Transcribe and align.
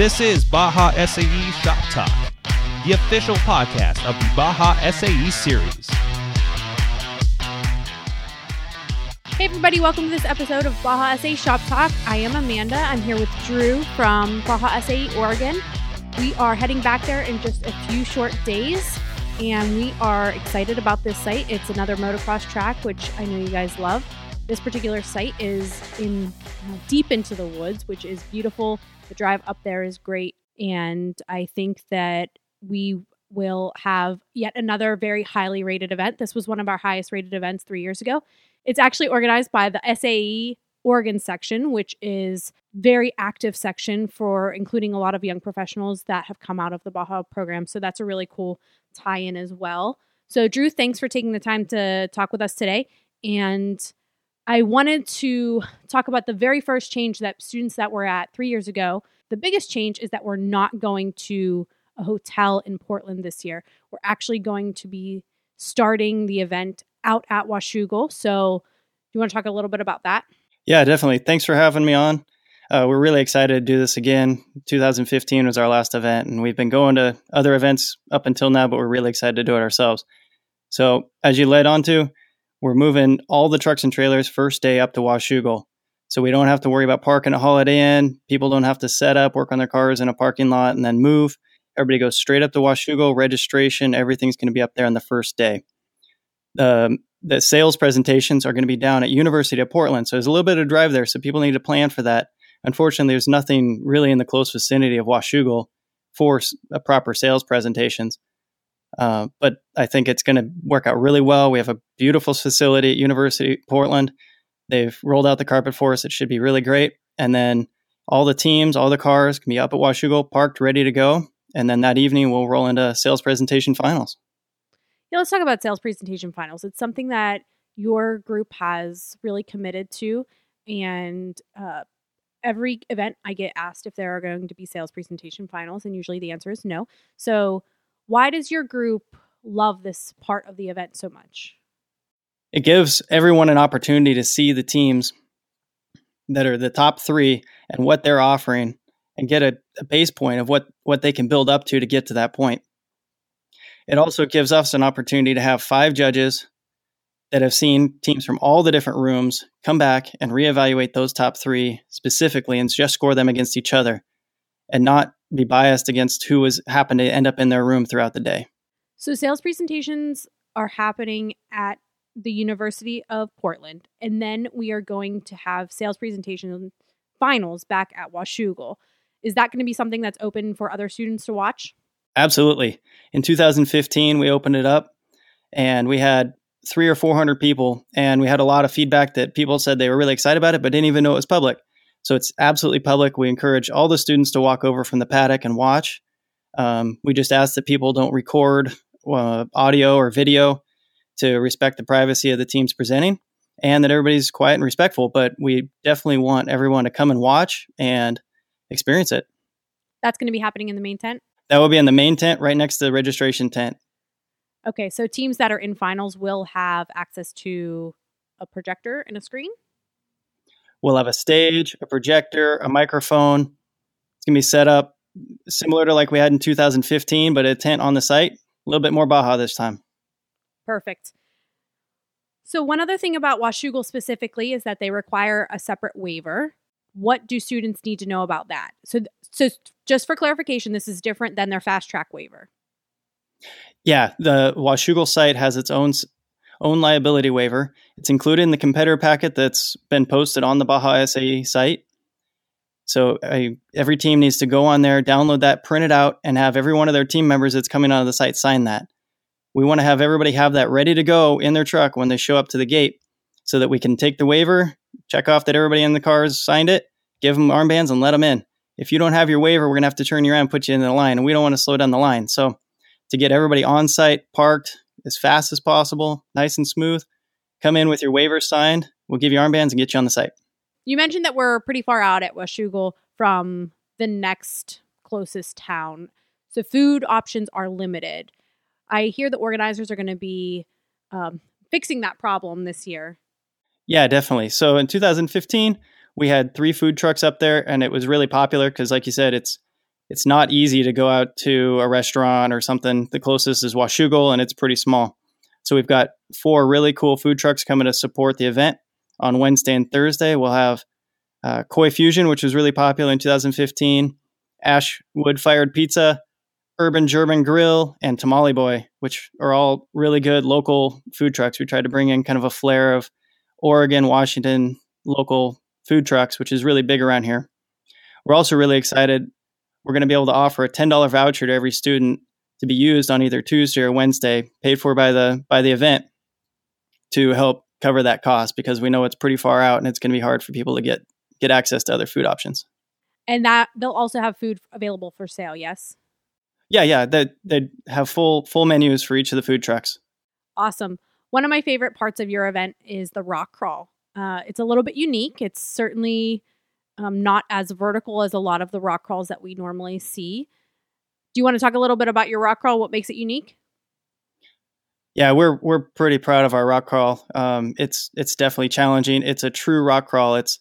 This 0.00 0.18
is 0.18 0.46
Baja 0.46 0.92
SAE 0.92 1.50
Shop 1.60 1.76
Talk, 1.90 2.32
the 2.86 2.92
official 2.92 3.34
podcast 3.34 4.02
of 4.08 4.18
the 4.18 4.30
Baja 4.34 4.72
SAE 4.90 5.30
series. 5.30 5.90
Hey, 9.26 9.44
everybody, 9.44 9.78
welcome 9.78 10.04
to 10.04 10.08
this 10.08 10.24
episode 10.24 10.64
of 10.64 10.74
Baja 10.82 11.20
SAE 11.20 11.34
Shop 11.34 11.60
Talk. 11.66 11.92
I 12.06 12.16
am 12.16 12.34
Amanda. 12.34 12.76
I'm 12.76 13.02
here 13.02 13.18
with 13.18 13.28
Drew 13.44 13.82
from 13.94 14.42
Baja 14.46 14.80
SAE, 14.80 15.14
Oregon. 15.18 15.60
We 16.16 16.32
are 16.36 16.54
heading 16.54 16.80
back 16.80 17.02
there 17.02 17.20
in 17.20 17.38
just 17.42 17.66
a 17.66 17.72
few 17.86 18.06
short 18.06 18.34
days, 18.46 18.98
and 19.38 19.76
we 19.76 19.92
are 20.00 20.30
excited 20.30 20.78
about 20.78 21.04
this 21.04 21.18
site. 21.18 21.44
It's 21.50 21.68
another 21.68 21.96
motocross 21.96 22.48
track, 22.50 22.82
which 22.86 23.10
I 23.18 23.26
know 23.26 23.36
you 23.36 23.50
guys 23.50 23.78
love. 23.78 24.02
This 24.46 24.60
particular 24.60 25.02
site 25.02 25.34
is 25.38 25.78
in 26.00 26.32
deep 26.88 27.12
into 27.12 27.34
the 27.34 27.46
woods, 27.46 27.86
which 27.86 28.06
is 28.06 28.22
beautiful. 28.22 28.80
The 29.10 29.16
drive 29.16 29.42
up 29.44 29.58
there 29.64 29.82
is 29.82 29.98
great, 29.98 30.36
and 30.56 31.20
I 31.28 31.46
think 31.46 31.82
that 31.90 32.30
we 32.66 33.02
will 33.32 33.72
have 33.76 34.20
yet 34.34 34.52
another 34.54 34.94
very 34.94 35.24
highly 35.24 35.64
rated 35.64 35.90
event. 35.90 36.18
This 36.18 36.32
was 36.32 36.46
one 36.46 36.60
of 36.60 36.68
our 36.68 36.78
highest 36.78 37.10
rated 37.10 37.34
events 37.34 37.64
three 37.64 37.82
years 37.82 38.00
ago. 38.00 38.22
It's 38.64 38.78
actually 38.78 39.08
organized 39.08 39.50
by 39.50 39.68
the 39.68 39.80
SAE 39.96 40.58
Oregon 40.84 41.18
section, 41.18 41.72
which 41.72 41.96
is 42.00 42.52
very 42.72 43.12
active 43.18 43.56
section 43.56 44.06
for 44.06 44.52
including 44.52 44.94
a 44.94 45.00
lot 45.00 45.16
of 45.16 45.24
young 45.24 45.40
professionals 45.40 46.04
that 46.04 46.26
have 46.26 46.38
come 46.38 46.60
out 46.60 46.72
of 46.72 46.84
the 46.84 46.92
Baja 46.92 47.24
program. 47.24 47.66
So 47.66 47.80
that's 47.80 47.98
a 47.98 48.04
really 48.04 48.28
cool 48.30 48.60
tie-in 48.94 49.36
as 49.36 49.52
well. 49.52 49.98
So 50.28 50.46
Drew, 50.46 50.70
thanks 50.70 51.00
for 51.00 51.08
taking 51.08 51.32
the 51.32 51.40
time 51.40 51.66
to 51.66 52.06
talk 52.08 52.30
with 52.30 52.40
us 52.40 52.54
today. 52.54 52.86
And 53.24 53.92
I 54.50 54.62
wanted 54.62 55.06
to 55.06 55.62
talk 55.86 56.08
about 56.08 56.26
the 56.26 56.32
very 56.32 56.60
first 56.60 56.90
change 56.90 57.20
that 57.20 57.40
students 57.40 57.76
that 57.76 57.92
were 57.92 58.04
at 58.04 58.32
three 58.32 58.48
years 58.48 58.66
ago. 58.66 59.04
The 59.28 59.36
biggest 59.36 59.70
change 59.70 60.00
is 60.00 60.10
that 60.10 60.24
we're 60.24 60.34
not 60.34 60.80
going 60.80 61.12
to 61.28 61.68
a 61.96 62.02
hotel 62.02 62.58
in 62.66 62.76
Portland 62.76 63.22
this 63.22 63.44
year. 63.44 63.62
We're 63.92 64.00
actually 64.02 64.40
going 64.40 64.74
to 64.74 64.88
be 64.88 65.22
starting 65.56 66.26
the 66.26 66.40
event 66.40 66.82
out 67.04 67.26
at 67.30 67.46
Washougal. 67.46 68.10
So, 68.12 68.64
do 68.64 69.16
you 69.16 69.20
want 69.20 69.30
to 69.30 69.34
talk 69.36 69.46
a 69.46 69.52
little 69.52 69.70
bit 69.70 69.80
about 69.80 70.02
that? 70.02 70.24
Yeah, 70.66 70.82
definitely. 70.82 71.18
Thanks 71.18 71.44
for 71.44 71.54
having 71.54 71.84
me 71.84 71.94
on. 71.94 72.24
Uh, 72.72 72.86
we're 72.88 72.98
really 72.98 73.20
excited 73.20 73.54
to 73.54 73.60
do 73.60 73.78
this 73.78 73.96
again. 73.96 74.44
2015 74.66 75.46
was 75.46 75.58
our 75.58 75.68
last 75.68 75.94
event, 75.94 76.26
and 76.26 76.42
we've 76.42 76.56
been 76.56 76.70
going 76.70 76.96
to 76.96 77.16
other 77.32 77.54
events 77.54 77.98
up 78.10 78.26
until 78.26 78.50
now, 78.50 78.66
but 78.66 78.78
we're 78.78 78.88
really 78.88 79.10
excited 79.10 79.36
to 79.36 79.44
do 79.44 79.54
it 79.54 79.60
ourselves. 79.60 80.04
So, 80.70 81.10
as 81.22 81.38
you 81.38 81.46
led 81.46 81.66
on 81.66 81.84
to, 81.84 82.10
we're 82.60 82.74
moving 82.74 83.20
all 83.28 83.48
the 83.48 83.58
trucks 83.58 83.84
and 83.84 83.92
trailers 83.92 84.28
first 84.28 84.62
day 84.62 84.80
up 84.80 84.92
to 84.94 85.00
Washougal. 85.00 85.64
So 86.08 86.20
we 86.20 86.30
don't 86.30 86.48
have 86.48 86.60
to 86.62 86.70
worry 86.70 86.84
about 86.84 87.02
parking 87.02 87.34
at 87.34 87.40
Holiday 87.40 87.78
Inn. 87.78 88.18
People 88.28 88.50
don't 88.50 88.64
have 88.64 88.78
to 88.78 88.88
set 88.88 89.16
up, 89.16 89.34
work 89.34 89.52
on 89.52 89.58
their 89.58 89.68
cars 89.68 90.00
in 90.00 90.08
a 90.08 90.14
parking 90.14 90.50
lot, 90.50 90.74
and 90.74 90.84
then 90.84 91.00
move. 91.00 91.36
Everybody 91.78 91.98
goes 92.00 92.18
straight 92.18 92.42
up 92.42 92.52
to 92.52 92.58
Washougal, 92.58 93.14
registration, 93.14 93.94
everything's 93.94 94.36
going 94.36 94.48
to 94.48 94.52
be 94.52 94.60
up 94.60 94.72
there 94.74 94.86
on 94.86 94.94
the 94.94 95.00
first 95.00 95.36
day. 95.36 95.62
Um, 96.58 96.98
the 97.22 97.40
sales 97.40 97.76
presentations 97.76 98.44
are 98.44 98.52
going 98.52 98.64
to 98.64 98.68
be 98.68 98.76
down 98.76 99.02
at 99.02 99.10
University 99.10 99.60
of 99.62 99.70
Portland. 99.70 100.08
So 100.08 100.16
there's 100.16 100.26
a 100.26 100.30
little 100.30 100.44
bit 100.44 100.58
of 100.58 100.68
drive 100.68 100.92
there. 100.92 101.06
So 101.06 101.20
people 101.20 101.40
need 101.40 101.52
to 101.52 101.60
plan 101.60 101.90
for 101.90 102.02
that. 102.02 102.28
Unfortunately, 102.64 103.12
there's 103.12 103.28
nothing 103.28 103.82
really 103.84 104.10
in 104.10 104.18
the 104.18 104.24
close 104.24 104.50
vicinity 104.50 104.96
of 104.96 105.06
Washougal 105.06 105.66
for 106.12 106.40
a 106.72 106.80
proper 106.80 107.14
sales 107.14 107.44
presentations. 107.44 108.18
Uh, 109.00 109.28
but 109.40 109.56
I 109.76 109.86
think 109.86 110.08
it's 110.08 110.22
going 110.22 110.36
to 110.36 110.50
work 110.62 110.86
out 110.86 111.00
really 111.00 111.22
well. 111.22 111.50
We 111.50 111.58
have 111.58 111.70
a 111.70 111.78
beautiful 111.96 112.34
facility 112.34 112.90
at 112.90 112.98
University 112.98 113.62
Portland. 113.66 114.12
They've 114.68 114.96
rolled 115.02 115.26
out 115.26 115.38
the 115.38 115.46
carpet 115.46 115.74
for 115.74 115.94
us. 115.94 116.04
It 116.04 116.12
should 116.12 116.28
be 116.28 116.38
really 116.38 116.60
great. 116.60 116.92
And 117.18 117.34
then 117.34 117.66
all 118.06 118.26
the 118.26 118.34
teams, 118.34 118.76
all 118.76 118.90
the 118.90 118.98
cars 118.98 119.38
can 119.38 119.48
be 119.48 119.58
up 119.58 119.72
at 119.72 119.80
Washougal, 119.80 120.30
parked, 120.30 120.60
ready 120.60 120.84
to 120.84 120.92
go. 120.92 121.26
And 121.54 121.68
then 121.68 121.80
that 121.80 121.96
evening, 121.96 122.30
we'll 122.30 122.46
roll 122.46 122.66
into 122.66 122.94
sales 122.94 123.22
presentation 123.22 123.74
finals. 123.74 124.18
Yeah, 125.10 125.18
let's 125.18 125.30
talk 125.30 125.42
about 125.42 125.62
sales 125.62 125.80
presentation 125.80 126.30
finals. 126.30 126.62
It's 126.62 126.78
something 126.78 127.08
that 127.08 127.40
your 127.76 128.18
group 128.18 128.52
has 128.52 129.16
really 129.22 129.42
committed 129.42 129.90
to. 129.92 130.26
And 130.68 131.40
uh, 131.58 131.84
every 132.44 132.80
event, 132.90 133.16
I 133.24 133.32
get 133.32 133.52
asked 133.56 133.86
if 133.86 133.94
there 133.94 134.14
are 134.16 134.20
going 134.20 134.46
to 134.46 134.54
be 134.54 134.66
sales 134.66 134.90
presentation 134.90 135.48
finals. 135.48 135.86
And 135.86 135.96
usually 135.96 136.20
the 136.20 136.32
answer 136.32 136.50
is 136.50 136.66
no. 136.66 136.86
So, 137.16 137.64
why 138.10 138.28
does 138.28 138.50
your 138.50 138.64
group 138.64 139.04
love 139.44 139.84
this 139.84 140.12
part 140.20 140.44
of 140.48 140.56
the 140.56 140.68
event 140.68 140.96
so 140.96 141.08
much? 141.08 141.54
It 142.52 142.64
gives 142.64 143.02
everyone 143.08 143.48
an 143.48 143.56
opportunity 143.56 144.14
to 144.14 144.24
see 144.24 144.50
the 144.50 144.64
teams 144.64 145.12
that 146.28 146.44
are 146.44 146.58
the 146.58 146.70
top 146.70 146.98
three 146.98 147.44
and 147.70 147.84
what 147.84 148.02
they're 148.02 148.20
offering 148.20 148.76
and 149.16 149.28
get 149.28 149.44
a, 149.44 149.58
a 149.78 149.84
base 149.84 150.10
point 150.10 150.40
of 150.40 150.48
what, 150.48 150.66
what 150.82 151.02
they 151.02 151.12
can 151.12 151.28
build 151.28 151.48
up 151.48 151.64
to 151.66 151.78
to 151.78 151.86
get 151.86 152.06
to 152.06 152.14
that 152.14 152.32
point. 152.32 152.62
It 153.86 153.96
also 153.96 154.26
gives 154.26 154.50
us 154.50 154.74
an 154.74 154.82
opportunity 154.82 155.34
to 155.34 155.40
have 155.40 155.62
five 155.62 155.94
judges 155.94 156.48
that 157.30 157.42
have 157.42 157.54
seen 157.54 158.00
teams 158.02 158.24
from 158.24 158.40
all 158.42 158.64
the 158.64 158.72
different 158.72 158.98
rooms 158.98 159.44
come 159.64 159.78
back 159.78 160.08
and 160.20 160.32
reevaluate 160.32 160.94
those 160.94 161.12
top 161.12 161.36
three 161.36 161.80
specifically 161.88 162.58
and 162.58 162.68
just 162.68 162.94
score 162.94 163.14
them 163.14 163.28
against 163.28 163.56
each 163.56 163.72
other 163.72 164.02
and 164.68 164.84
not 164.84 165.12
be 165.34 165.44
biased 165.44 165.88
against 165.88 166.24
who 166.26 166.44
has 166.44 166.60
happened 166.66 166.98
to 166.98 167.04
end 167.04 167.26
up 167.26 167.38
in 167.38 167.48
their 167.48 167.64
room 167.64 167.86
throughout 167.86 168.12
the 168.12 168.20
day. 168.20 168.46
So, 168.96 169.14
sales 169.14 169.40
presentations 169.40 170.26
are 170.56 170.68
happening 170.68 171.34
at 171.52 171.78
the 172.16 172.32
University 172.32 173.02
of 173.08 173.30
Portland, 173.36 173.88
and 174.00 174.20
then 174.20 174.48
we 174.52 174.72
are 174.72 174.80
going 174.80 175.22
to 175.22 175.36
have 175.36 175.72
sales 175.72 175.96
presentation 175.96 176.72
finals 177.18 177.64
back 177.64 177.92
at 177.96 178.12
Washougal. 178.12 178.76
Is 179.22 179.34
that 179.34 179.52
going 179.52 179.60
to 179.60 179.64
be 179.64 179.72
something 179.72 180.00
that's 180.00 180.18
open 180.20 180.54
for 180.54 180.72
other 180.72 180.88
students 180.88 181.26
to 181.26 181.32
watch? 181.32 181.74
Absolutely. 182.16 182.80
In 183.12 183.22
2015, 183.22 184.18
we 184.18 184.30
opened 184.30 184.56
it 184.56 184.66
up 184.66 184.90
and 185.52 185.86
we 185.86 185.98
had 185.98 186.34
three 186.68 186.88
or 186.88 186.94
400 186.94 187.40
people, 187.40 187.86
and 187.94 188.20
we 188.20 188.28
had 188.28 188.40
a 188.40 188.44
lot 188.44 188.64
of 188.64 188.72
feedback 188.72 189.14
that 189.14 189.34
people 189.34 189.58
said 189.58 189.78
they 189.78 189.88
were 189.88 189.96
really 189.96 190.12
excited 190.12 190.36
about 190.36 190.54
it, 190.54 190.62
but 190.62 190.72
didn't 190.72 190.84
even 190.86 191.04
know 191.04 191.12
it 191.12 191.16
was 191.16 191.26
public. 191.26 191.58
So 192.02 192.14
it's 192.14 192.32
absolutely 192.38 192.80
public. 192.80 193.18
We 193.18 193.28
encourage 193.28 193.70
all 193.70 193.88
the 193.88 193.98
students 193.98 194.32
to 194.32 194.40
walk 194.40 194.64
over 194.64 194.84
from 194.84 194.98
the 194.98 195.06
paddock 195.06 195.44
and 195.44 195.56
watch. 195.56 196.02
Um, 196.56 196.98
we 197.04 197.14
just 197.14 197.32
ask 197.32 197.54
that 197.54 197.66
people 197.66 197.92
don't 197.92 198.12
record 198.12 198.72
uh, 199.06 199.44
audio 199.54 199.96
or 199.96 200.10
video 200.10 200.62
to 201.18 201.36
respect 201.36 201.76
the 201.76 201.84
privacy 201.84 202.30
of 202.30 202.38
the 202.38 202.46
teams 202.46 202.72
presenting 202.72 203.18
and 203.62 203.84
that 203.84 203.90
everybody's 203.90 204.30
quiet 204.30 204.54
and 204.54 204.64
respectful. 204.64 205.08
But 205.08 205.32
we 205.40 205.68
definitely 205.84 206.18
want 206.18 206.48
everyone 206.48 206.84
to 206.84 206.90
come 206.90 207.10
and 207.10 207.20
watch 207.20 207.66
and 207.78 208.20
experience 208.70 209.12
it. 209.12 209.26
That's 210.02 210.18
going 210.18 210.28
to 210.28 210.32
be 210.32 210.38
happening 210.38 210.70
in 210.70 210.76
the 210.76 210.82
main 210.82 210.98
tent? 210.98 211.22
That 211.48 211.58
will 211.58 211.68
be 211.68 211.76
in 211.76 211.84
the 211.84 211.92
main 211.92 212.16
tent 212.16 212.40
right 212.40 212.56
next 212.56 212.78
to 212.78 212.86
the 212.86 212.92
registration 212.92 213.50
tent. 213.50 213.76
Okay, 214.66 214.90
so 214.90 215.06
teams 215.06 215.38
that 215.38 215.52
are 215.52 215.58
in 215.58 215.74
finals 215.74 216.16
will 216.16 216.44
have 216.44 216.86
access 216.94 217.32
to 217.32 217.94
a 218.38 218.46
projector 218.46 219.04
and 219.06 219.16
a 219.16 219.20
screen? 219.20 219.50
We'll 220.82 220.96
have 220.96 221.06
a 221.06 221.12
stage, 221.12 221.76
a 221.80 221.86
projector, 221.86 222.56
a 222.58 222.68
microphone. 222.68 223.40
It's 223.40 224.26
going 224.26 224.34
to 224.34 224.38
be 224.38 224.42
set 224.42 224.68
up 224.68 224.96
similar 225.48 225.84
to 225.84 225.94
like 225.94 226.10
we 226.10 226.18
had 226.18 226.32
in 226.32 226.38
2015, 226.38 227.34
but 227.34 227.46
a 227.46 227.54
tent 227.54 227.82
on 227.82 227.94
the 227.94 228.00
site. 228.00 228.32
A 228.32 228.70
little 228.70 228.82
bit 228.82 228.92
more 228.92 229.06
Baja 229.06 229.36
this 229.36 229.54
time. 229.54 229.82
Perfect. 230.66 231.12
So, 232.44 232.62
one 232.62 232.80
other 232.80 232.98
thing 232.98 233.14
about 233.14 233.40
Washougal 233.40 233.84
specifically 233.84 234.52
is 234.52 234.64
that 234.64 234.80
they 234.80 234.90
require 234.90 235.46
a 235.50 235.58
separate 235.58 235.96
waiver. 235.96 236.54
What 236.94 237.26
do 237.26 237.38
students 237.38 237.80
need 237.84 238.00
to 238.00 238.06
know 238.06 238.22
about 238.22 238.48
that? 238.48 238.72
So, 238.84 239.00
so 239.30 239.50
just 239.86 240.06
for 240.06 240.16
clarification, 240.16 240.72
this 240.72 240.88
is 240.88 241.00
different 241.00 241.36
than 241.36 241.50
their 241.50 241.60
fast 241.60 241.88
track 241.88 242.12
waiver. 242.12 242.48
Yeah, 243.84 244.14
the 244.18 244.52
Washougal 244.56 245.06
site 245.06 245.36
has 245.36 245.56
its 245.56 245.70
own 245.70 245.92
own 246.60 246.80
liability 246.80 247.30
waiver. 247.30 247.74
It's 247.96 248.10
included 248.10 248.42
in 248.42 248.50
the 248.50 248.56
competitor 248.56 248.96
packet 248.96 249.34
that's 249.34 249.76
been 249.88 250.06
posted 250.06 250.44
on 250.44 250.58
the 250.58 250.64
Baja 250.64 251.04
SAE 251.04 251.44
site. 251.44 251.84
So 252.84 253.18
I, 253.22 253.56
every 253.74 253.96
team 253.96 254.20
needs 254.20 254.38
to 254.38 254.46
go 254.46 254.64
on 254.64 254.82
there, 254.82 255.02
download 255.02 255.40
that, 255.40 255.64
print 255.64 255.84
it 255.84 255.92
out, 255.92 256.18
and 256.24 256.36
have 256.36 256.56
every 256.56 256.74
one 256.74 256.88
of 256.88 256.94
their 256.94 257.04
team 257.04 257.28
members 257.28 257.52
that's 257.52 257.68
coming 257.68 257.92
out 257.92 258.00
of 258.00 258.06
the 258.06 258.12
site 258.12 258.36
sign 258.36 258.64
that. 258.64 258.86
We 259.54 259.64
want 259.64 259.80
to 259.80 259.84
have 259.84 260.00
everybody 260.00 260.32
have 260.32 260.54
that 260.54 260.70
ready 260.70 260.94
to 260.94 261.02
go 261.02 261.40
in 261.40 261.54
their 261.54 261.64
truck 261.64 261.96
when 261.96 262.08
they 262.08 262.16
show 262.16 262.36
up 262.36 262.48
to 262.48 262.58
the 262.58 262.66
gate 262.66 263.00
so 263.44 263.58
that 263.58 263.68
we 263.68 263.78
can 263.78 263.96
take 263.96 264.18
the 264.18 264.26
waiver, 264.26 264.74
check 265.08 265.28
off 265.28 265.44
that 265.44 265.56
everybody 265.56 265.82
in 265.82 265.92
the 265.92 266.00
cars 266.00 266.44
signed 266.44 266.68
it, 266.68 266.84
give 267.20 267.36
them 267.36 267.48
armbands, 267.48 267.90
and 267.90 268.00
let 268.00 268.12
them 268.12 268.24
in. 268.24 268.44
If 268.76 268.92
you 268.92 268.98
don't 268.98 269.12
have 269.12 269.28
your 269.28 269.40
waiver, 269.40 269.68
we're 269.68 269.74
going 269.74 269.82
to 269.82 269.86
have 269.86 269.96
to 269.96 270.04
turn 270.04 270.24
you 270.24 270.32
around 270.32 270.42
and 270.42 270.50
put 270.50 270.66
you 270.66 270.74
in 270.74 270.80
the 270.80 270.92
line, 270.92 271.18
and 271.18 271.24
we 271.24 271.32
don't 271.32 271.42
want 271.42 271.52
to 271.52 271.58
slow 271.58 271.76
down 271.76 271.90
the 271.90 271.98
line. 271.98 272.28
So 272.28 272.58
to 273.10 273.16
get 273.16 273.32
everybody 273.32 273.62
on 273.62 273.88
site, 273.88 274.22
parked, 274.34 274.78
as 275.06 275.18
fast 275.18 275.52
as 275.52 275.60
possible, 275.60 276.24
nice 276.34 276.56
and 276.56 276.66
smooth. 276.66 277.02
Come 277.62 277.76
in 277.76 277.88
with 277.88 278.02
your 278.02 278.10
waiver 278.10 278.40
signed. 278.40 278.88
We'll 279.08 279.18
give 279.18 279.32
you 279.32 279.38
armbands 279.38 279.70
and 279.70 279.78
get 279.78 279.92
you 279.92 279.98
on 279.98 280.04
the 280.04 280.10
site. 280.10 280.30
You 280.84 280.96
mentioned 280.96 281.24
that 281.24 281.34
we're 281.34 281.60
pretty 281.60 281.82
far 281.82 282.00
out 282.00 282.22
at 282.22 282.34
Washougal 282.34 282.92
from 283.16 283.72
the 283.98 284.06
next 284.06 284.82
closest 285.04 285.56
town. 285.56 286.08
So 286.48 286.62
food 286.62 287.04
options 287.06 287.48
are 287.52 287.68
limited. 287.68 288.32
I 288.88 289.04
hear 289.04 289.30
the 289.30 289.36
organizers 289.36 289.90
are 289.90 289.96
going 289.96 290.06
to 290.06 290.16
be 290.16 290.66
um, 291.12 291.40
fixing 291.70 292.00
that 292.00 292.18
problem 292.18 292.64
this 292.64 292.86
year. 292.86 293.18
Yeah, 293.86 294.08
definitely. 294.08 294.48
So 294.48 294.76
in 294.76 294.86
2015, 294.86 295.78
we 296.16 296.28
had 296.28 296.54
three 296.54 296.72
food 296.72 296.96
trucks 296.96 297.22
up 297.22 297.38
there, 297.40 297.68
and 297.68 297.82
it 297.82 297.92
was 297.92 298.06
really 298.06 298.26
popular 298.26 298.70
because, 298.70 298.90
like 298.90 299.06
you 299.06 299.12
said, 299.12 299.34
it's 299.34 299.58
it's 300.10 300.26
not 300.26 300.50
easy 300.50 300.82
to 300.82 300.92
go 300.92 301.08
out 301.08 301.36
to 301.38 301.78
a 301.80 301.88
restaurant 301.88 302.52
or 302.52 302.60
something. 302.60 303.08
The 303.12 303.20
closest 303.20 303.64
is 303.64 303.76
Washougal, 303.76 304.32
and 304.32 304.42
it's 304.42 304.52
pretty 304.52 304.74
small. 304.76 305.16
So 305.62 305.76
we've 305.76 305.86
got 305.86 306.08
four 306.42 306.66
really 306.66 306.92
cool 306.92 307.16
food 307.16 307.38
trucks 307.38 307.62
coming 307.62 307.86
to 307.86 307.92
support 307.92 308.36
the 308.36 308.46
event. 308.46 308.76
On 309.20 309.38
Wednesday 309.38 309.74
and 309.74 309.90
Thursday, 309.90 310.34
we'll 310.34 310.52
have 310.52 310.82
uh, 311.44 311.62
Koi 311.64 311.90
Fusion, 311.90 312.26
which 312.26 312.42
was 312.42 312.54
really 312.54 312.72
popular 312.72 313.12
in 313.12 313.18
2015, 313.18 314.16
Ash 314.64 315.00
Wood 315.14 315.40
Fired 315.40 315.72
Pizza, 315.72 316.20
Urban 316.78 317.06
German 317.06 317.42
Grill, 317.42 317.94
and 318.02 318.18
Tamale 318.18 318.52
Boy, 318.52 318.88
which 319.00 319.30
are 319.40 319.52
all 319.52 319.88
really 319.94 320.20
good 320.20 320.44
local 320.44 321.02
food 321.14 321.34
trucks. 321.34 321.60
We 321.60 321.66
tried 321.66 321.84
to 321.84 321.90
bring 321.90 322.08
in 322.08 322.24
kind 322.24 322.38
of 322.38 322.44
a 322.44 322.50
flair 322.50 322.94
of 322.94 323.10
Oregon, 323.58 324.06
Washington 324.06 324.80
local 325.06 325.60
food 325.86 326.06
trucks, 326.06 326.38
which 326.38 326.50
is 326.50 326.64
really 326.64 326.82
big 326.82 327.00
around 327.02 327.24
here. 327.24 327.48
We're 328.24 328.34
also 328.34 328.56
really 328.56 328.76
excited. 328.76 329.30
We're 329.90 329.94
going 329.94 330.02
to 330.02 330.06
be 330.06 330.14
able 330.14 330.26
to 330.26 330.32
offer 330.32 330.62
a 330.62 330.68
$10 330.68 331.10
voucher 331.10 331.48
to 331.48 331.52
every 331.52 331.72
student 331.72 332.20
to 332.60 332.66
be 332.66 332.74
used 332.74 333.10
on 333.10 333.22
either 333.22 333.42
Tuesday 333.42 333.82
or 333.82 333.90
Wednesday, 333.90 334.48
paid 334.62 334.80
for 334.80 334.94
by 334.94 335.10
the 335.10 335.44
by 335.48 335.62
the 335.62 335.72
event 335.72 336.04
to 337.14 337.30
help 337.30 337.64
cover 337.80 338.04
that 338.04 338.22
cost 338.22 338.54
because 338.54 338.80
we 338.80 338.88
know 338.88 339.02
it's 339.02 339.16
pretty 339.16 339.36
far 339.36 339.60
out 339.60 339.78
and 339.78 339.88
it's 339.88 339.98
going 339.98 340.12
to 340.12 340.16
be 340.16 340.20
hard 340.20 340.44
for 340.44 340.52
people 340.52 340.76
to 340.76 340.80
get 340.80 341.00
get 341.40 341.50
access 341.50 341.82
to 341.82 341.92
other 341.92 342.06
food 342.06 342.24
options. 342.24 342.66
And 343.26 343.44
that 343.44 343.68
they'll 343.76 343.90
also 343.90 344.20
have 344.20 344.36
food 344.36 344.60
available 344.70 345.12
for 345.16 345.26
sale, 345.26 345.56
yes. 345.56 345.96
Yeah, 346.68 346.84
yeah, 346.84 347.04
they 347.04 347.26
they 347.42 347.68
have 347.88 348.08
full 348.08 348.46
full 348.46 348.66
menus 348.66 349.02
for 349.02 349.16
each 349.16 349.32
of 349.32 349.36
the 349.36 349.42
food 349.42 349.60
trucks. 349.60 349.98
Awesome. 350.56 351.00
One 351.30 351.44
of 351.44 351.48
my 351.48 351.62
favorite 351.62 351.96
parts 351.96 352.20
of 352.20 352.30
your 352.30 352.46
event 352.46 352.76
is 352.84 353.10
the 353.10 353.24
rock 353.24 353.50
crawl. 353.50 353.90
Uh, 354.14 354.42
it's 354.46 354.60
a 354.60 354.64
little 354.64 354.84
bit 354.84 354.94
unique. 354.94 355.42
It's 355.42 355.60
certainly 355.60 356.44
um, 357.00 357.22
not 357.22 357.44
as 357.50 357.70
vertical 357.70 358.22
as 358.22 358.34
a 358.34 358.38
lot 358.38 358.62
of 358.62 358.70
the 358.70 358.80
rock 358.80 359.02
crawls 359.04 359.28
that 359.28 359.42
we 359.42 359.54
normally 359.54 359.98
see. 359.98 360.48
Do 361.34 361.40
you 361.40 361.44
want 361.44 361.54
to 361.54 361.60
talk 361.60 361.74
a 361.74 361.78
little 361.78 361.96
bit 361.96 362.08
about 362.08 362.28
your 362.28 362.40
rock 362.40 362.60
crawl? 362.60 362.80
What 362.80 362.90
makes 362.90 363.08
it 363.08 363.16
unique? 363.16 363.56
Yeah, 365.14 365.32
we're 365.32 365.58
we're 365.60 365.80
pretty 365.80 366.18
proud 366.18 366.44
of 366.44 366.54
our 366.54 366.64
rock 366.64 366.86
crawl. 366.86 367.26
Um, 367.34 367.74
it's 367.78 368.10
it's 368.14 368.36
definitely 368.36 368.68
challenging. 368.68 369.22
It's 369.22 369.42
a 369.42 369.50
true 369.50 369.82
rock 369.82 370.06
crawl. 370.06 370.36
It's 370.36 370.58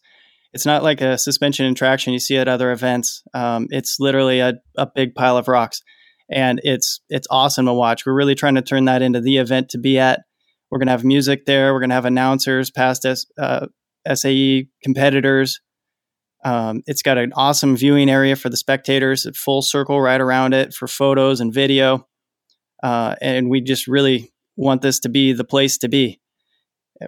it's 0.54 0.66
not 0.66 0.84
like 0.84 1.02
a 1.02 1.18
suspension 1.18 1.66
and 1.66 1.78
traction 1.78 2.14
you 2.14 2.20
see 2.20 2.38
at 2.38 2.48
other 2.48 2.72
events. 2.72 3.22
Um, 3.34 3.68
it's 3.70 4.00
literally 4.00 4.40
a, 4.40 4.54
a 4.78 4.88
big 4.88 5.14
pile 5.14 5.38
of 5.38 5.48
rocks, 5.48 5.82
and 6.32 6.60
it's 6.64 7.02
it's 7.10 7.28
awesome 7.30 7.68
to 7.68 7.74
watch. 7.74 8.06
We're 8.06 8.16
really 8.16 8.36
trying 8.36 8.56
to 8.56 8.62
turn 8.62 8.86
that 8.86 9.02
into 9.02 9.22
the 9.22 9.38
event 9.38 9.70
to 9.70 9.78
be 9.78 10.00
at. 10.00 10.22
We're 10.72 10.80
gonna 10.80 10.92
have 10.92 11.04
music 11.04 11.46
there. 11.46 11.74
We're 11.74 11.82
gonna 11.82 11.94
have 11.94 12.06
announcers, 12.06 12.72
past 12.72 13.06
uh, 13.38 13.68
SAE 14.12 14.68
competitors, 14.84 15.62
um, 16.44 16.84
it's 16.88 17.02
got 17.02 17.18
an 17.18 17.34
awesome 17.36 17.76
viewing 17.76 18.10
area 18.10 18.36
for 18.36 18.50
the 18.50 18.58
spectators, 18.58 19.26
a 19.26 19.34
full 19.34 19.62
circle 19.62 20.00
right 20.00 20.22
around 20.22 20.54
it 20.54 20.74
for 20.74 20.88
photos 20.88 21.42
and 21.42 21.54
video. 21.54 22.08
Uh, 22.82 23.16
and 23.22 23.50
we 23.50 23.62
just 23.62 23.88
really 23.88 24.32
want 24.56 24.82
this 24.82 25.00
to 25.00 25.10
be 25.10 25.34
the 25.34 25.44
place 25.44 25.78
to 25.80 25.90
be. 25.90 26.20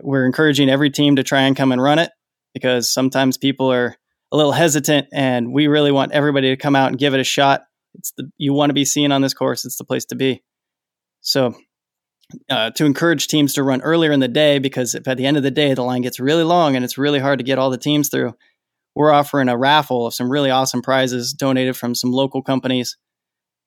We're 0.02 0.26
encouraging 0.26 0.70
every 0.70 0.90
team 0.90 1.18
to 1.18 1.24
try 1.24 1.42
and 1.42 1.56
come 1.56 1.72
and 1.72 1.82
run 1.82 2.00
it 2.00 2.12
because 2.54 2.92
sometimes 2.92 3.38
people 3.38 3.72
are 3.72 3.98
a 4.32 4.38
little 4.38 4.54
hesitant, 4.54 5.08
and 5.12 5.52
we 5.52 5.68
really 5.68 5.92
want 5.92 6.14
everybody 6.14 6.50
to 6.50 6.58
come 6.58 6.76
out 6.76 6.90
and 6.90 6.98
give 6.98 7.14
it 7.14 7.20
a 7.20 7.26
shot. 7.26 7.64
It's 7.96 8.14
the 8.16 8.30
you 8.38 8.54
want 8.54 8.70
to 8.70 8.74
be 8.74 8.86
seen 8.86 9.12
on 9.12 9.22
this 9.22 9.34
course. 9.34 9.66
It's 9.66 9.78
the 9.78 9.84
place 9.84 10.06
to 10.06 10.16
be. 10.16 10.42
So, 11.20 11.56
uh, 12.50 12.72
to 12.72 12.86
encourage 12.86 13.28
teams 13.28 13.54
to 13.54 13.64
run 13.64 13.82
earlier 13.82 14.14
in 14.14 14.22
the 14.22 14.30
day 14.30 14.60
because 14.60 14.96
if 14.96 15.08
at 15.08 15.18
the 15.18 15.26
end 15.26 15.36
of 15.36 15.44
the 15.44 15.52
day 15.52 15.74
the 15.74 15.84
line 15.84 16.02
gets 16.02 16.20
really 16.20 16.44
long 16.44 16.78
and 16.78 16.86
it's 16.86 16.98
really 16.98 17.20
hard 17.20 17.40
to 17.40 17.44
get 17.44 17.60
all 17.60 17.70
the 17.70 17.78
teams 17.78 18.08
through, 18.08 18.34
we're 18.96 19.12
offering 19.12 19.50
a 19.50 19.58
raffle 19.58 20.06
of 20.06 20.14
some 20.14 20.32
really 20.32 20.50
awesome 20.50 20.82
prizes 20.82 21.34
donated 21.34 21.78
from 21.78 21.96
some 21.96 22.12
local 22.12 22.42
companies. 22.42 22.98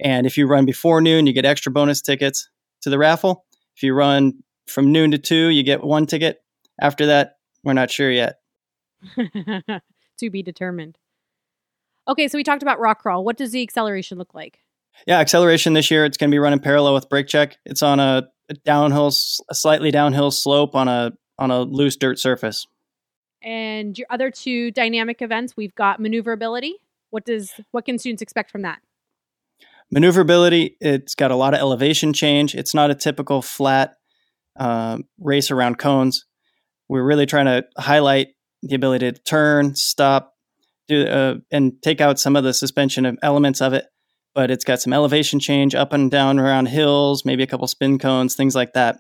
And 0.01 0.27
if 0.27 0.37
you 0.37 0.47
run 0.47 0.67
before 0.67 1.01
noon, 1.01 1.27
you 1.27 1.33
get 1.33 1.45
extra 1.45 1.73
bonus 1.73 2.03
tickets 2.03 2.49
to 2.83 2.91
the 2.91 2.99
raffle. 2.99 3.45
If 3.77 3.83
you 3.83 3.95
run 3.95 4.43
from 4.67 4.93
noon 4.93 5.11
to 5.13 5.19
two, 5.19 5.49
you 5.49 5.63
get 5.63 5.83
one 5.83 6.07
ticket. 6.07 6.39
After 6.81 7.07
that, 7.07 7.37
we're 7.63 7.73
not 7.73 7.91
sure 7.91 8.11
yet. 8.11 8.37
to 9.17 10.31
be 10.31 10.43
determined. 10.43 10.99
Okay, 12.07 12.29
so 12.29 12.37
we 12.37 12.45
talked 12.45 12.63
about 12.63 12.81
rock 12.81 13.01
crawl. 13.01 13.25
What 13.25 13.37
does 13.37 13.53
the 13.53 13.63
acceleration 13.63 14.19
look 14.19 14.35
like? 14.35 14.59
Yeah, 15.07 15.19
acceleration 15.19 15.73
this 15.73 15.91
year 15.91 16.05
it's 16.05 16.17
going 16.17 16.31
to 16.31 16.35
be 16.35 16.39
running 16.39 16.61
parallel 16.61 16.95
with 16.95 17.09
brake 17.09 17.27
check. 17.27 17.57
It's 17.65 17.83
on 17.83 17.99
a, 17.99 18.29
a 18.49 18.55
downhill, 18.55 19.09
a 19.49 19.55
slightly 19.55 19.91
downhill 19.91 20.31
slope 20.31 20.75
on 20.75 20.89
a 20.89 21.13
on 21.39 21.51
a 21.51 21.63
loose 21.63 21.97
dirt 21.97 22.19
surface. 22.19 22.67
And 23.45 23.97
your 23.99 24.07
other 24.09 24.31
two 24.31 24.71
dynamic 24.71 25.21
events, 25.21 25.55
we've 25.57 25.75
got 25.75 26.01
maneuverability. 26.01 26.77
What 27.11 27.27
does 27.27 27.53
what 27.71 27.85
can 27.85 27.99
students 27.99 28.23
expect 28.23 28.51
from 28.51 28.63
that? 28.63 28.81
Maneuverability, 29.91 30.77
it's 30.81 31.15
got 31.15 31.31
a 31.31 31.37
lot 31.37 31.53
of 31.53 31.61
elevation 31.61 32.15
change. 32.15 32.55
It's 32.55 32.75
not 32.75 32.91
a 32.91 32.95
typical 32.95 33.43
flat 33.43 33.97
uh, 34.59 34.99
race 35.21 35.51
around 35.51 35.79
cones. 35.79 36.25
We're 36.89 37.05
really 37.05 37.27
trying 37.27 37.47
to 37.47 37.65
highlight 37.77 38.29
the 38.63 38.75
ability 38.75 39.13
to 39.13 39.19
turn, 39.21 39.75
stop, 39.75 40.35
do 40.89 41.07
uh, 41.07 41.35
and 41.53 41.81
take 41.83 42.01
out 42.01 42.19
some 42.19 42.37
of 42.37 42.45
the 42.45 42.55
suspension 42.55 43.19
elements 43.23 43.61
of 43.61 43.75
it. 43.75 43.85
But 44.35 44.51
it's 44.51 44.65
got 44.65 44.81
some 44.81 44.93
elevation 44.93 45.39
change 45.39 45.75
up 45.75 45.93
and 45.93 46.11
down 46.11 46.41
around 46.41 46.67
hills, 46.67 47.25
maybe 47.25 47.43
a 47.43 47.47
couple 47.47 47.69
spin 47.69 47.99
cones, 47.99 48.35
things 48.35 48.55
like 48.55 48.73
that. 48.73 48.99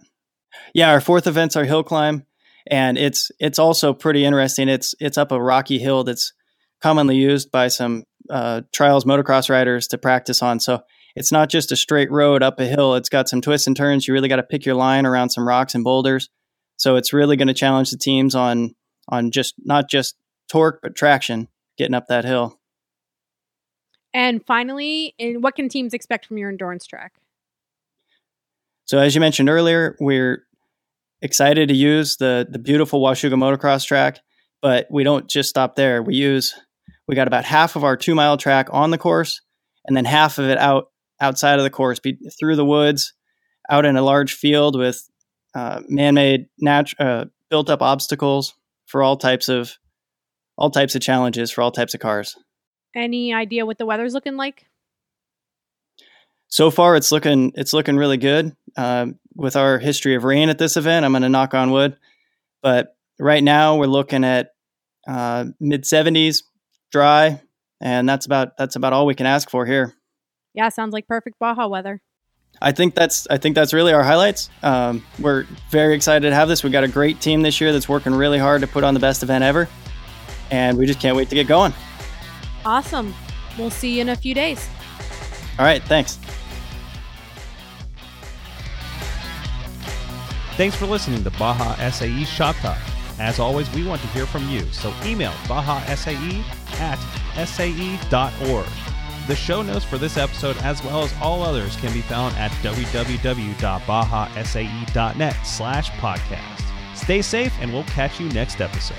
Yeah, 0.75 0.91
our 0.91 1.01
fourth 1.01 1.27
event's 1.27 1.57
our 1.57 1.65
hill 1.65 1.83
climb 1.83 2.27
and 2.67 2.97
it's 2.97 3.31
it's 3.39 3.59
also 3.59 3.93
pretty 3.93 4.25
interesting. 4.25 4.69
It's 4.69 4.95
it's 5.01 5.19
up 5.19 5.33
a 5.33 5.41
rocky 5.41 5.79
hill 5.79 6.05
that's 6.05 6.33
commonly 6.81 7.17
used 7.17 7.51
by 7.51 7.69
some 7.69 8.05
uh, 8.31 8.63
trials 8.73 9.05
motocross 9.05 9.51
riders 9.51 9.89
to 9.89 9.99
practice 9.99 10.43
on. 10.43 10.61
So 10.61 10.83
it's 11.17 11.31
not 11.31 11.49
just 11.49 11.73
a 11.73 11.77
straight 11.77 12.11
road 12.11 12.43
up 12.43 12.59
a 12.59 12.67
hill. 12.67 12.95
It's 12.95 13.09
got 13.09 13.29
some 13.29 13.41
twists 13.41 13.67
and 13.67 13.77
turns. 13.77 14.09
You 14.09 14.15
really 14.15 14.29
got 14.29 14.37
to 14.37 14.43
pick 14.43 14.67
your 14.67 14.75
line 14.75 15.07
around 15.07 15.31
some 15.31 15.47
rocks 15.47 15.75
and 15.75 15.85
boulders. 15.85 16.29
So 16.77 16.97
it's 16.97 17.13
really 17.13 17.37
going 17.37 17.49
to 17.49 17.55
challenge 17.55 17.91
the 17.91 17.99
teams 17.99 18.35
on 18.35 18.75
on 19.09 19.31
just 19.31 19.55
not 19.59 19.89
just 19.89 20.17
torque 20.49 20.81
but 20.83 20.95
traction 20.95 21.49
getting 21.77 21.95
up 21.95 22.07
that 22.09 22.25
hill. 22.25 22.59
And 24.13 24.45
finally, 24.47 25.15
in 25.19 25.41
what 25.41 25.57
can 25.57 25.69
teams 25.69 25.93
expect 25.93 26.27
from 26.27 26.39
your 26.39 26.49
endurance 26.49 26.87
track? 26.87 27.15
So 28.85 28.99
as 28.99 29.15
you 29.15 29.21
mentioned 29.21 29.49
earlier, 29.49 29.97
we're 29.99 30.45
excited 31.25 31.69
to 31.71 31.75
use 31.75 32.17
the 32.19 32.47
the 32.49 32.61
beautiful 32.61 33.01
Washougal 33.01 33.35
motocross 33.35 33.85
track, 33.85 34.21
but 34.63 34.87
we 34.91 35.03
don't 35.03 35.29
just 35.29 35.49
stop 35.49 35.75
there. 35.75 36.03
We 36.03 36.15
use 36.15 36.55
we 37.09 37.17
got 37.17 37.27
about 37.27 37.45
half 37.45 37.75
of 37.75 37.83
our 37.83 37.97
two 37.97 38.15
mile 38.15 38.37
track 38.37 38.69
on 38.71 38.91
the 38.91 38.99
course, 38.99 39.41
and 39.87 39.97
then 39.97 40.05
half 40.05 40.39
of 40.39 40.49
it 40.49 40.59
out 40.59 40.85
outside 41.21 41.59
of 41.59 41.65
the 41.65 41.71
course, 41.71 41.99
be, 41.99 42.17
through 42.39 42.57
the 42.57 42.65
woods, 42.65 43.15
out 43.71 43.85
in 43.85 43.97
a 43.97 44.03
large 44.03 44.35
field 44.35 44.79
with 44.79 45.01
uh, 45.55 45.81
man-made, 45.89 46.47
nat- 46.59 46.93
uh, 46.99 47.25
built-up 47.49 47.81
obstacles 47.81 48.53
for 48.87 49.03
all 49.03 49.17
types 49.17 49.49
of 49.49 49.73
all 50.57 50.71
types 50.71 50.95
of 50.95 51.03
challenges 51.03 51.51
for 51.51 51.63
all 51.63 51.71
types 51.71 51.95
of 51.95 52.01
cars. 52.01 52.37
Any 52.95 53.35
idea 53.35 53.67
what 53.67 53.79
the 53.79 53.87
weather's 53.87 54.15
looking 54.15 54.37
like? 54.37 54.67
So 56.49 56.71
far, 56.71 56.95
it's 56.95 57.11
looking 57.11 57.53
it's 57.55 57.73
looking 57.73 57.97
really 57.97 58.19
good. 58.19 58.53
Uh, 58.77 59.07
with 59.37 59.57
our 59.57 59.79
history 59.79 60.15
of 60.15 60.25
rain 60.25 60.49
at 60.49 60.59
this 60.59 60.77
event. 60.77 61.05
I'm 61.05 61.13
going 61.13 61.23
to 61.23 61.29
knock 61.29 61.55
on 61.55 61.71
wood. 61.71 61.97
But 62.63 62.97
right 63.19 63.43
now 63.43 63.77
we're 63.77 63.87
looking 63.87 64.25
at 64.25 64.51
uh, 65.07 65.47
mid 65.61 65.85
70s, 65.85 66.43
dry, 66.91 67.41
and 67.81 68.09
that's 68.09 68.27
about 68.27 68.57
that's 68.57 68.77
about 68.77 68.93
all 68.93 69.07
we 69.07 69.15
can 69.15 69.27
ask 69.27 69.51
for 69.51 69.67
here. 69.67 69.95
Yeah, 70.55 70.69
sounds 70.69 70.93
like 70.93 71.07
perfect 71.07 71.39
Baja 71.39 71.67
weather. 71.67 72.01
I 72.63 72.73
think 72.73 72.95
that's 72.95 73.27
I 73.29 73.37
think 73.37 73.55
that's 73.55 73.73
really 73.73 73.93
our 73.93 74.05
highlights. 74.05 74.49
Um, 74.63 75.05
we're 75.19 75.45
very 75.71 75.95
excited 75.95 76.29
to 76.29 76.35
have 76.35 76.49
this. 76.49 76.63
We 76.63 76.71
got 76.71 76.85
a 76.85 76.89
great 76.89 77.21
team 77.21 77.43
this 77.43 77.61
year 77.61 77.73
that's 77.73 77.89
working 77.89 78.15
really 78.15 78.39
hard 78.39 78.61
to 78.61 78.67
put 78.67 78.85
on 78.85 78.95
the 78.95 79.01
best 79.01 79.23
event 79.23 79.45
ever, 79.45 79.69
and 80.51 80.79
we 80.79 80.87
just 80.87 81.01
can't 81.01 81.17
wait 81.17 81.29
to 81.31 81.35
get 81.35 81.49
going. 81.49 81.75
Awesome. 82.65 83.13
We'll 83.59 83.71
see 83.71 83.97
you 83.97 84.03
in 84.03 84.09
a 84.09 84.17
few 84.17 84.35
days. 84.35 84.69
All 85.59 85.65
right. 85.65 85.83
Thanks. 85.83 86.19
Thanks 90.57 90.77
for 90.77 90.87
listening 90.87 91.25
to 91.25 91.31
Baja 91.33 91.75
SAE 91.91 92.25
Shop 92.25 92.55
Talk. 92.57 92.79
As 93.19 93.41
always, 93.41 93.69
we 93.73 93.85
want 93.85 94.01
to 94.03 94.07
hear 94.09 94.27
from 94.27 94.49
you, 94.49 94.61
so 94.73 94.93
email 95.05 95.33
bajasae 95.49 96.45
at 96.81 96.99
sae.org. 97.47 98.67
The 99.27 99.35
show 99.35 99.63
notes 99.63 99.85
for 99.85 99.99
this 99.99 100.17
episode, 100.17 100.57
as 100.59 100.81
well 100.85 101.03
as 101.03 101.13
all 101.21 101.43
others, 101.43 101.75
can 101.77 101.93
be 101.93 102.03
found 102.03 102.37
at 102.37 102.53
www.bajasae.net 102.63 105.47
slash 105.47 105.91
podcast. 105.93 106.97
Stay 106.97 107.23
safe, 107.23 107.53
and 107.61 107.73
we'll 107.73 107.85
catch 107.85 108.21
you 108.21 108.29
next 108.29 108.61
episode. 108.61 108.99